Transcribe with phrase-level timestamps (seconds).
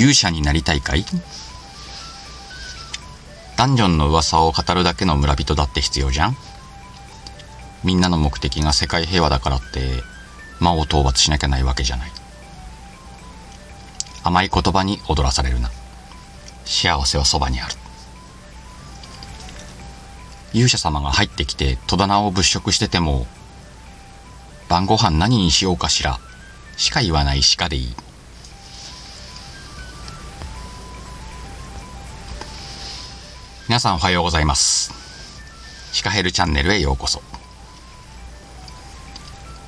[0.00, 1.04] 勇者になりたいかい？
[3.58, 6.36] ダンジョンの噂を語るだけの村人だって必要じゃん。
[7.84, 10.02] みんなの目的が世界平和だからって
[10.58, 12.10] 魔を討伐しなきゃないわけじゃない。
[14.24, 15.70] 甘い言葉に踊らされるな。
[16.64, 17.74] 幸せはそばにある。
[20.54, 23.26] 勇者様が入ってきて戸棚を物色してても
[24.70, 26.18] 晩ご飯何にしようかしら。
[26.78, 27.94] しか言わない鹿でいい。
[33.70, 34.92] 皆さんおはようございます。
[35.92, 37.22] シカヘルチャンネルへようこそ。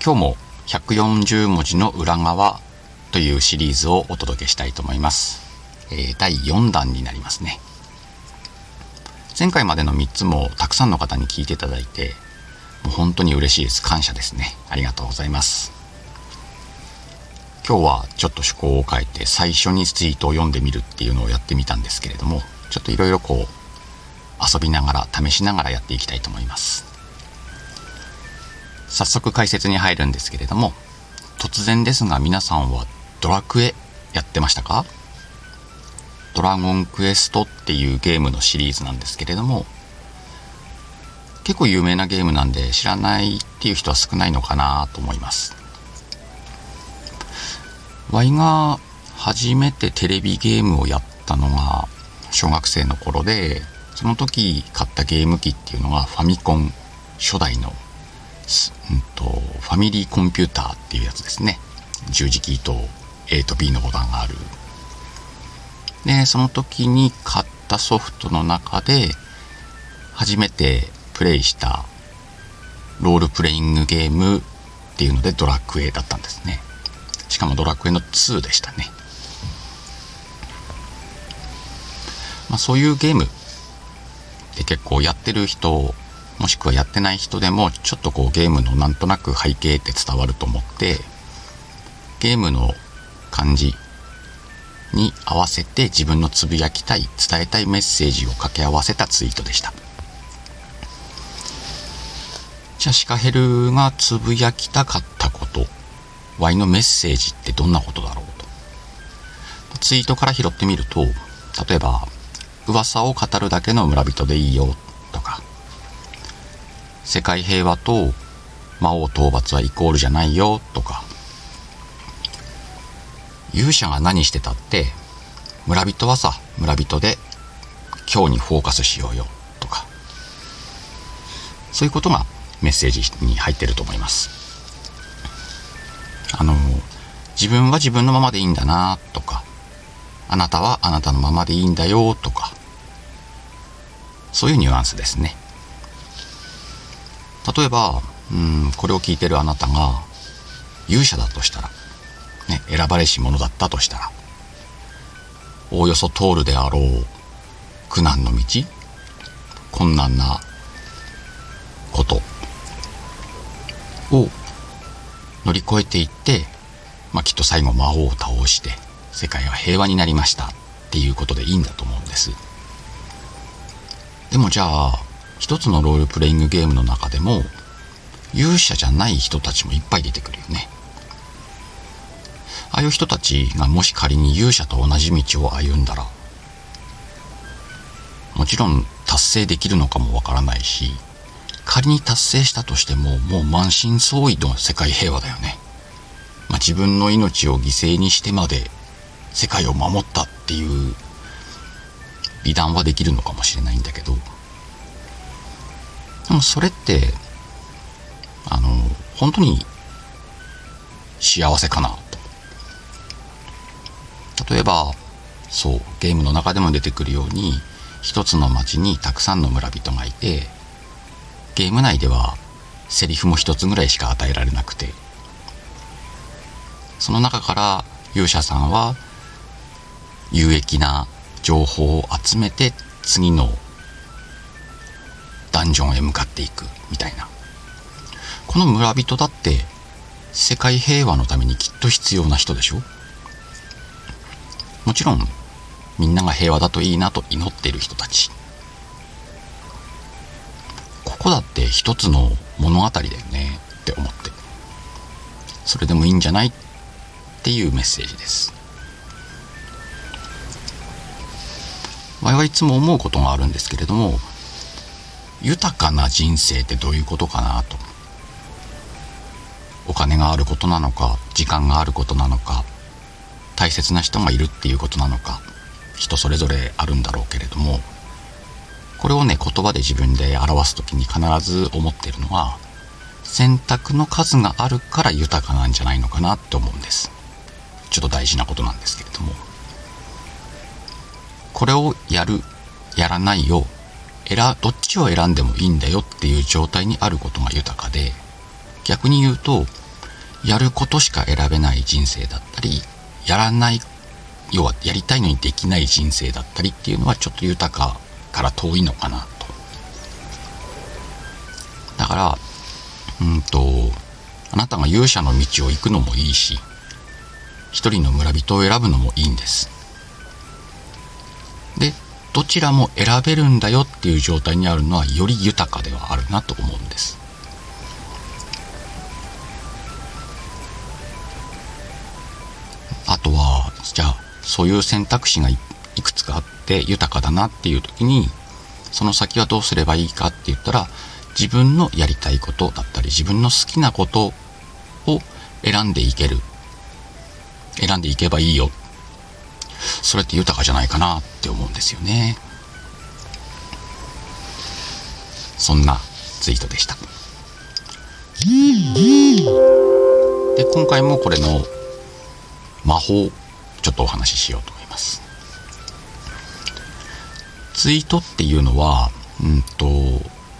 [0.04, 2.58] 今日も140文字の裏側
[3.12, 5.40] というシリーズをお届けしたいと思います、
[5.92, 7.60] えー、第4弾になりますね。
[9.38, 12.10] 前回までの3つもたくさんの方に聞いていただいて
[12.82, 13.82] もう本当に嬉しいです。
[13.84, 14.56] 感謝ですね。
[14.68, 15.70] ありがとうございます。
[17.64, 23.61] 今日はちょっと趣向を変えて最初にツイートを読んでみるっていうのをやってみたんですけれどもちょっといろいろこう
[24.42, 26.84] 遊びながら試しながらやっていきたいと思います。
[28.88, 30.72] 早速解説に入るんですけれども
[31.38, 32.84] 突然ですが皆さんは
[33.20, 33.74] ドラクエ
[34.12, 34.84] やってましたか？
[36.34, 39.64] ドラゴンクエストっていうゲームのシリーズなんですけれども
[41.44, 45.54] 結構有名なゲームなんで知らないっていう人は少ないのかなと思います。
[48.10, 48.78] ワイが
[49.16, 51.88] 初めてテレビゲームをやったのが
[52.30, 53.62] 小学生の頃で
[54.02, 56.72] その時買ったゲーム機っていうのがファミコン
[57.20, 59.22] 初代の、うんと、
[59.60, 61.60] ファミリーコンピューターっていうやつですね。
[62.10, 62.74] 十字キーと
[63.30, 64.34] A と B のボタンがある。
[66.04, 69.10] で、その時に買ったソフトの中で
[70.14, 71.84] 初めてプレイした
[73.00, 74.40] ロールプレイングゲームっ
[74.96, 76.58] ていうのでドラクエだったんですね。
[77.28, 78.88] しかもドラクエの2でしたね。
[82.50, 83.28] まあ、そういうゲーム
[84.52, 85.94] って結構やってる人
[86.38, 90.98] もしくはやってない人でもちょっとこうゲームのなんとなく背景って伝わると思って
[92.20, 92.70] ゲームの
[93.30, 93.74] 感じ
[94.92, 99.72] に合わせて自分のつぶやきたい伝えたいメッセージを掛け合わせたツイートでした。
[102.78, 105.66] じゃあシカヘルがつぶやきたかったこと
[106.38, 108.24] Y のメッセージってどんなことだろう
[109.72, 109.78] と。
[109.78, 111.04] ツイートから拾ってみると
[111.68, 112.06] 例えば
[112.72, 114.74] 噂を語るだけの村人でいいよ
[115.12, 115.42] とか。
[117.04, 118.14] 世界平和と
[118.80, 121.02] 魔王討伐はイコールじゃないよとか。
[123.52, 124.86] 勇者が何してたって
[125.66, 127.18] 村人はさ村人で
[128.12, 129.26] 今日にフォーカスしようよ
[129.60, 129.84] とか。
[131.72, 132.24] そういうことが
[132.62, 134.30] メッセージに入ってると思います。
[136.38, 136.54] あの
[137.38, 139.44] 自分は自分のままでいいんだなとか。
[140.28, 142.51] あなたはあなたのままでいいんだよとか、
[144.32, 145.36] そういうニュアンスですね。
[147.56, 150.02] 例えば、うん、これを聞いてるあなたが
[150.88, 151.68] 勇者だとしたら、
[152.48, 154.10] ね、選ばれし者だったとしたら、
[155.70, 157.04] おおよそ通るであろう
[157.88, 158.42] 苦難の道、
[159.70, 160.40] 困難な
[161.92, 162.16] こと
[164.10, 164.28] を
[165.44, 166.44] 乗り越えていって、
[167.12, 168.70] まあ、きっと最後魔王を倒して、
[169.12, 170.48] 世界は平和になりましたっ
[170.90, 172.30] ていうことでいいんだと思うんです。
[174.32, 174.98] でもじゃあ、
[175.38, 177.42] 一つのロールプレイングゲームの中でも、
[178.32, 180.70] 勇者じゃない人たちもいっぱい出てくるよね。
[182.70, 186.06] ああいう人たちがもし仮に勇者と同じ道を歩んだら、
[188.34, 190.92] もちろん達成できるのかもわからないし、
[191.66, 195.58] 仮に達成したとしてももう満身創痍の世界平和だよね。
[196.48, 198.70] まあ、自分の命を犠牲にしてまで
[199.34, 200.94] 世界を守ったっていう
[202.44, 204.14] 美談はできるのかもしれないんだけど
[206.28, 207.12] でもそれって
[208.48, 208.68] あの
[209.16, 209.64] 本当に
[211.20, 211.96] 幸せかなと。
[214.52, 214.92] 例えば
[215.48, 217.52] そうゲームの中でも出てくるように
[218.02, 220.42] 一つの街にたくさんの村人がいて
[221.54, 222.34] ゲーム内では
[222.88, 224.88] セリフも一つぐらいしか与えられなくて
[226.98, 228.96] その中から勇者さんは
[230.32, 231.06] 有益な
[231.42, 232.72] 情報を集めて
[233.02, 233.48] 次の
[235.50, 237.28] ダンジョンへ向かっていくみたいな。
[238.46, 239.60] この村人だって
[240.32, 242.82] 世界平和のためにきっと必要な人でしょ？
[244.84, 245.20] もちろん
[245.98, 248.30] みんなが平和だといいなと祈っている人たち。
[251.04, 254.30] ここだって一つの物語だよねって思って。
[255.64, 256.48] それでもいいんじゃない？
[256.48, 256.52] っ
[257.42, 258.52] ていうメッセージです。
[262.22, 264.18] 我はいつも思うことがあるんですけれども
[265.42, 267.76] 豊かな人生ってどういうことかなと。
[269.88, 272.64] お金があることなのか時間があることなのか
[273.56, 275.40] 大切な人がいるっていうことなのか
[275.96, 277.80] 人それぞれあるんだろうけれども
[278.98, 282.58] これをね言葉で自分で表す時に必ず思ってるのは
[283.24, 287.10] 選択の数があるから豊かなんじゃないのかなって思うんです。
[287.90, 289.32] ちょっと大事なことなんですけれども。
[291.52, 292.40] これをやる
[292.96, 293.66] やらないよ。
[294.26, 296.00] 選どっちを選んでもいいんだよ。
[296.00, 298.12] っていう状態にあることが豊かで。
[298.84, 299.66] 逆に言うと
[300.44, 302.82] やることしか選べない人生だったり
[303.26, 303.80] やらない
[304.50, 307.98] 要はやりたいのにできない人生だったりっていうのはちょっと豊か
[308.32, 309.46] から遠いのかなと。
[311.96, 312.38] だから
[313.20, 313.92] うんと
[314.50, 316.58] あなたが勇者の道を行くのもいいし
[317.70, 319.81] 一人の村人を選ぶのもいいんです。
[321.78, 321.92] で
[322.32, 327.18] どちらも選べるんだよっていう状態にあるのはより豊かではあるなと思うんです。
[333.06, 335.58] あとはじゃあそういう選択肢がい
[336.02, 338.28] くつかあって豊かだなっていう時に
[338.90, 340.86] その先はどうすればいいかって言ったら
[341.38, 344.32] 自分のやりたいことだったり自分の好きなこと
[345.06, 345.20] を
[345.62, 346.38] 選んでいける。
[347.74, 348.70] 選んでいけばいいよ。
[350.02, 352.36] それって豊かじゃないかなって思うんですよね。
[355.58, 356.00] そんな
[356.40, 356.96] ツイートでした。
[360.56, 361.64] で今回もこれの
[362.84, 363.30] 魔法
[363.82, 365.22] ちょっとお話ししようと思います。
[367.74, 369.10] ツイートっていうのは
[369.42, 369.86] うんと、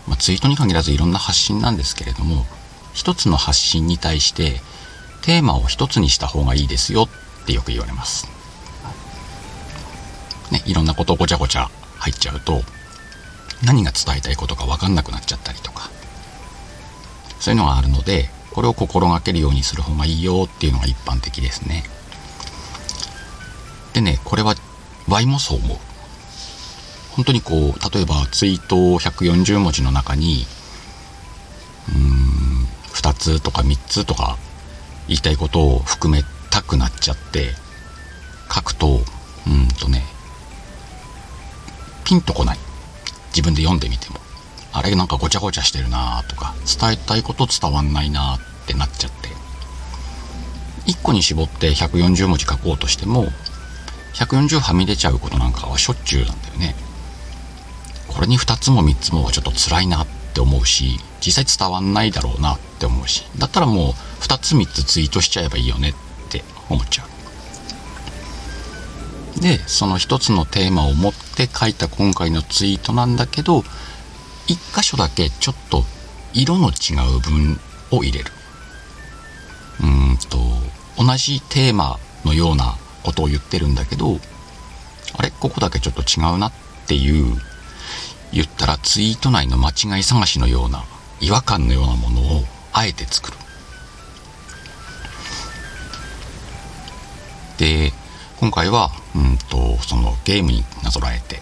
[0.09, 2.47] まあ、ツイートに限らずいろんな発信なんですけれども
[2.95, 4.61] 一つの発信に対して
[5.23, 7.05] テーマを一つにした方がいいですよ
[7.43, 8.29] ってよく言われます。
[10.53, 12.61] ね、いろんなことごちゃごちゃ入っちゃうと
[13.65, 15.91] 何が伝えたいことか分かんなくなっちゃったりとか
[17.41, 21.85] そういうのがあるのでこれを心がけるようにする方がいいよっていうのが一般的ですね。
[23.95, 24.55] でねこれは
[25.09, 25.79] Y もそう思う。
[27.17, 30.47] 本当にこう例えばツイート140文字の中に
[31.89, 34.37] うーん2つとか3つとか
[35.09, 37.51] 言いたいことを含めたくなっちゃって
[38.55, 39.01] 書くと
[39.47, 40.05] うんとね
[42.12, 42.59] ピンとこない。
[43.29, 44.17] 自分で読んでみても。
[44.75, 49.31] あれなんかごちゃごちゃしてるなとか伝えたいこと伝わんないなってなっちゃって。
[50.93, 53.29] 1個に絞って140文字書こうとしても
[54.14, 56.75] 140はみ出ちゃうことなんかはしょっちゅうなんだよね。
[58.09, 65.94] これに2つも3つもはちょっと辛いなって思うし実際伝わんないだろうなって思うしだったらもう2つ3つツイートしちゃえばいいよねっ
[66.29, 67.12] て思っちゃう。
[69.40, 73.64] でその一つのテーマを持って書いた今回のツイートなんだけど
[74.46, 75.84] 一箇所だけちょっと
[76.32, 77.58] 色の違う文
[77.90, 78.31] を入れる。
[79.82, 80.38] うんと
[81.02, 84.20] 同じテーマのようなことを言ってるんだけど
[85.19, 85.31] あれ？
[85.31, 86.52] ここだけちょっと違うなっ
[86.87, 87.37] ていう
[88.32, 90.84] 言ったらツイート内の間違い探しのような
[91.20, 93.39] 違和感のようなものをあえて作る。
[97.58, 97.93] で
[98.39, 101.41] 今回は、うんと、そのゲームになぞらえて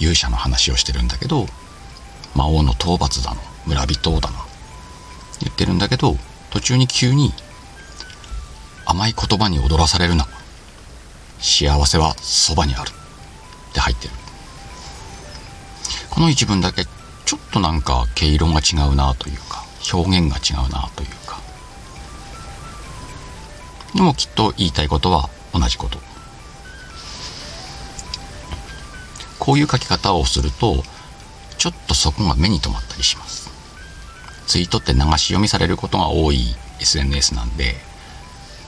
[0.00, 1.46] 勇者の話をしてるんだけど
[2.34, 4.36] 魔王の討伐だの村人だの
[5.40, 6.16] 言ってるんだけど
[6.50, 7.32] 途中に急に
[8.86, 10.26] 甘い言葉に踊らされるな。
[11.40, 12.90] 幸せはそばにある。
[12.90, 14.14] って入ってる。
[16.10, 21.40] この一文だけちょっとなんか毛色が違うなというか表現が違うなというか。
[23.94, 25.98] でもきっと言いたいことは同じこと。
[29.44, 30.82] こういう書き方をすると
[31.58, 33.50] ちょっとそこが目に留まったりします。
[34.46, 37.74] ツイートって流し読みされることが多い SNS なんで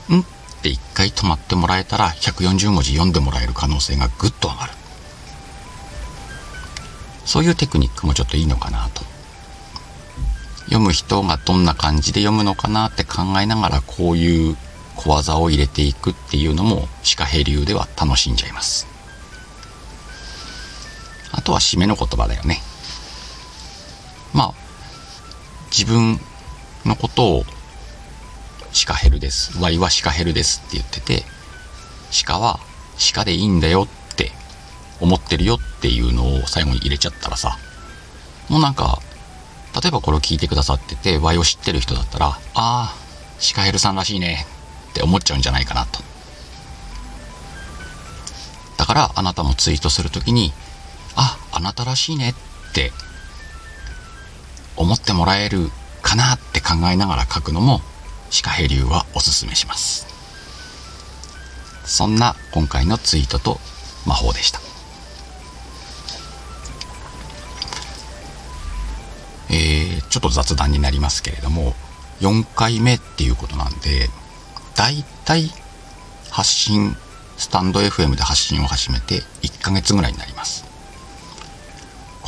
[0.09, 0.19] ん？
[0.19, 0.25] っ
[0.61, 4.73] て一回止まってもらえたら140文字読んでもらえる可能性がぐっと上がる。
[7.25, 9.03] そういうテクニックもちょっといいのかなと。
[10.65, 14.57] 読む人がどんな感じで読むのかなって考えながらこういう
[14.95, 18.96] 小技を入れていくっていうのも鹿平流では楽しんじゃいます。
[21.47, 22.59] とは締めの言葉だよね。
[24.33, 24.53] まあ、
[25.71, 26.19] 自分
[26.85, 27.43] のことを
[28.73, 29.57] シカヘルです。
[29.61, 31.23] ワイはシカヘルですって言ってて、
[32.25, 32.59] 鹿は
[33.13, 34.33] 鹿でいいんだよって
[34.99, 37.57] 思ってるよっていうのを最後に入れちゃったらさ、
[38.49, 39.01] もうなんか、
[39.81, 42.93] 例えばこれを聞いてくださってて、ワイを知ってる人だったら、ああ、
[43.39, 44.45] シカヘルさんらしいね
[44.89, 46.01] って思っちゃうんじゃないかなと。
[48.75, 50.51] だからあなたもツイートするときに、
[51.57, 52.35] あなたらしいね
[52.69, 52.91] って
[54.75, 55.69] 思ってもらえる
[56.03, 57.81] かなって考えながら書くのも
[58.29, 60.05] シカヘ流はおすすめします。
[61.83, 63.59] そんな今回のツイートと
[64.05, 64.59] 魔法でした。
[69.49, 71.73] えー、ちょっと雑談になりますけれども
[72.19, 74.09] 4回目っていうことなんで
[74.75, 75.49] だいたい
[76.29, 76.95] 発信
[77.37, 80.66] スタンド FM で発信を始めて1ヶ月ぐらいになります。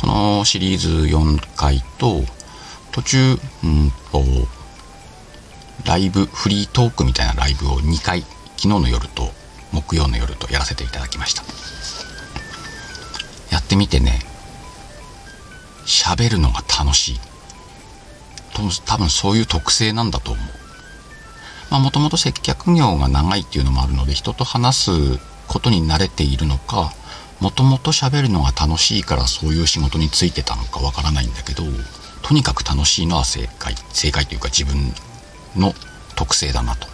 [0.00, 2.22] このシリーズ4回と
[2.92, 3.18] 途中
[3.64, 4.22] うんと
[5.84, 9.30] ライブフリートークみたいなライブを2回昨日の夜と
[9.72, 11.42] 木曜の夜とやらせていただきました。
[13.50, 14.20] やってみてね
[15.86, 17.20] 喋るのが楽しい。
[18.86, 20.44] 多分そういう特性なんだと思う。
[21.70, 24.90] まあもともと接客業が長いっていうのもあるので人と話す
[25.46, 26.92] ことに慣れているのか
[27.40, 31.62] もともと喋るのが楽しいからそういう仕事についてたのかわからないんだけど
[32.22, 34.92] とにかく楽しいのは正解正解というか自分
[35.56, 35.72] の
[36.16, 36.86] 特性だなと。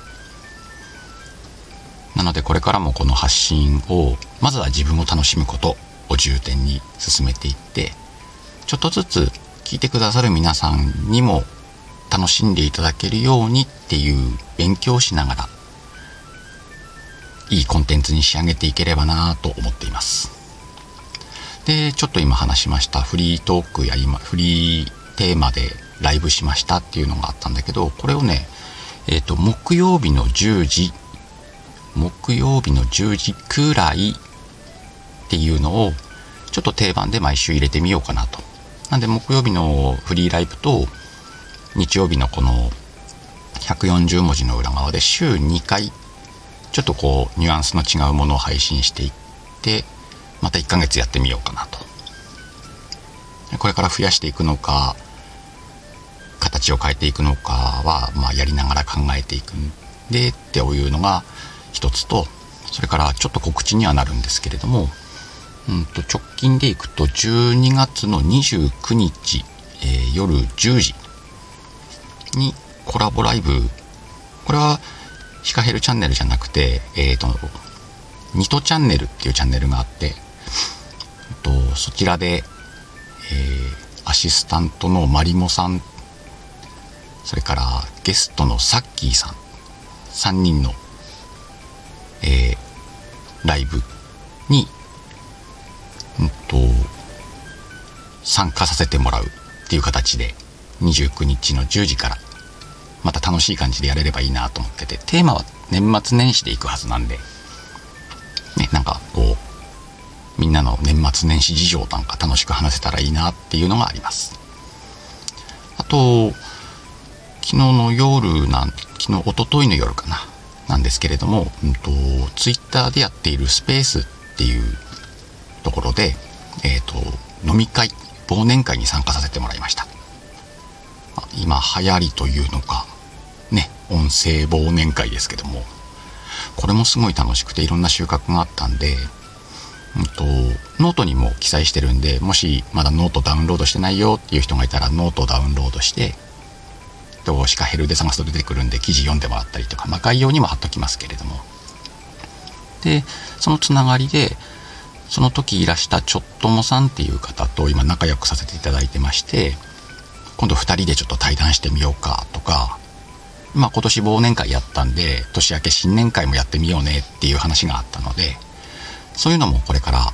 [2.14, 5.76] なのでこれからもこの発信をまずは自分を楽しむこと
[6.08, 7.92] を重点に進めていって
[8.66, 9.20] ちょっとずつ
[9.64, 11.42] 聞いてくださる皆さんにも
[12.10, 15.48] 楽しんでいただけるようにっていう勉強をしながら
[17.50, 20.35] いいコンテンツに仕上げていければなと思っています。
[21.66, 25.62] でちょっと今話しましたフリートークや今フリーテーマで
[26.00, 28.46] ライブしましたっていうのがあったんだけどこれをね
[29.08, 30.92] えっ、ー、と木曜日の10時
[31.96, 35.90] 木曜日の10時くらいっていうのを
[36.52, 38.38] ちょっと定番で毎週入れてみようかなと。
[38.90, 40.86] なんで木曜日のフリーライブと
[41.74, 42.70] 日曜日のこの
[43.54, 45.90] 140文字の裏側で週2回
[46.70, 49.12] ちょっとこうニュアンスの違うものを配信していっ
[49.62, 49.84] て
[50.42, 51.86] また1ヶ月やってみようかなと。
[53.58, 54.96] これから増やしていくのか
[56.40, 59.72] 形を変えていくのかは、まあ、やりながら考えていくん
[60.10, 61.24] でっていうのが
[61.72, 62.26] 一つと
[62.72, 64.88] それからちょっと告知にはなるんですけれども、
[65.68, 69.44] うんと直近でいくと12月の29日、
[69.82, 70.94] えー、夜10時
[72.36, 72.52] に
[72.84, 73.52] コラボライブ。
[74.44, 74.78] これは
[75.42, 77.28] シカヘルチャンネルじゃなくてえっ、ー、と
[78.34, 80.14] ニトチャンネルっていうチャンネルがあって、
[81.42, 85.82] と、そちらで、えー、アシスタントのマリモさん
[87.24, 87.62] それから
[88.04, 89.34] ゲストのサッキーさん
[90.12, 90.70] 3人の、
[92.22, 93.82] えー、ライブ
[94.48, 94.68] に、
[96.20, 96.56] うんと、
[98.22, 100.34] 参加させてもらうっていう形で
[100.82, 102.16] 29日の10時から
[103.02, 107.16] また楽しい感じでやれればいいなと思っててテーマは年末年始でいくはずなんで
[108.56, 109.45] ねなんかこう
[110.38, 114.38] みんなの年末年始事情なんか楽しく話せたらいいなっていうのがあります。
[115.78, 116.32] あと
[117.42, 120.16] 昨日の夜なん昨日一昨日の夜かな
[120.68, 121.90] なんですけれども、うんと、
[122.34, 124.02] ツイッターでやっているスペースっ
[124.36, 124.62] ていう
[125.62, 126.16] ところで、
[126.64, 126.96] えっ、ー、と
[127.48, 127.88] 飲み会
[128.26, 129.86] 忘年会に参加させてもらいました。
[131.36, 132.86] 今流行りというのか
[133.50, 135.62] ね音声忘年会ですけども
[136.56, 138.96] これもすごい楽しくていろんな収穫があったんで、
[140.04, 140.24] と、
[140.78, 146.14] ノートにも記載してるんでもしまだノートダウンロードしてないよっていう人がいたらノートダウンロードして
[147.24, 151.40] とシカヘルで探すと出てくるんで記事読んでもらったりとか、まあ、概要にも貼っときますけれども。
[152.82, 153.04] で
[153.40, 154.36] そのつながりで
[155.08, 159.54] その時いらしたちょっともさんっていう方と今仲良くさせていただいてまして
[160.36, 162.78] 今度2人でちょっと対談してみようかとか、
[163.54, 168.36] まあ今年忘年会やったんで、年明け新年会もやってみようねっていう話があったので、
[169.16, 170.12] そういうのもこれから、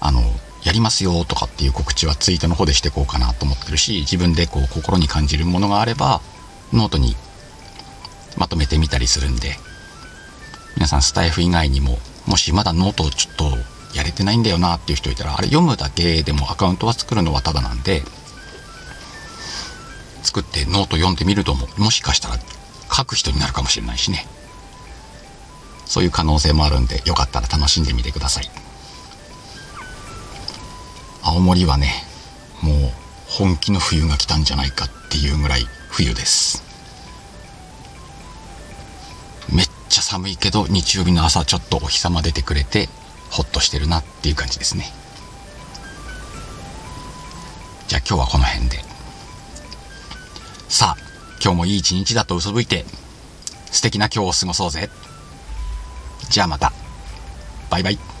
[0.00, 0.22] あの、
[0.64, 6.20] やりますよとかっていう告知はツイートの方でしてこうかなと思ってるし、自分でこう心に感じるものがあれば、
[6.72, 7.16] ノートに
[8.36, 9.56] まとめてみたりするんで、
[10.76, 13.44] 皆さんスタエフ以外にも、もしまだノートをちょっと
[13.96, 18.02] やれてないんだよなっていう人いたら、あれ読むだけでもアカウントは作るのはただなんで、
[20.22, 22.38] 作ってノート読んでみるとも、もしかしたら
[22.90, 24.26] 書く人になるかもしれないしね。
[25.92, 28.50] そういう可能性もあるんで、よかったら楽しんでみてください。
[31.22, 31.92] 青森はね、
[32.62, 32.92] もう
[33.26, 36.62] 本気の冬が来たんじゃないかっていうぐらい冬です。
[39.50, 42.88] めっちゃ寒いけど、日曜日の朝ちょっとお日様出てくれて、
[43.28, 44.90] ほっとしてるなっていう感じですね。
[47.88, 48.82] じゃあ今日はこの辺で。
[50.70, 51.02] さあ、
[51.44, 52.86] 今日もいい一日だと嘘吹いて、
[53.70, 54.88] 素敵な今日を過ごそうぜ。
[56.32, 56.72] じゃあまた。
[57.68, 58.11] バイバイ。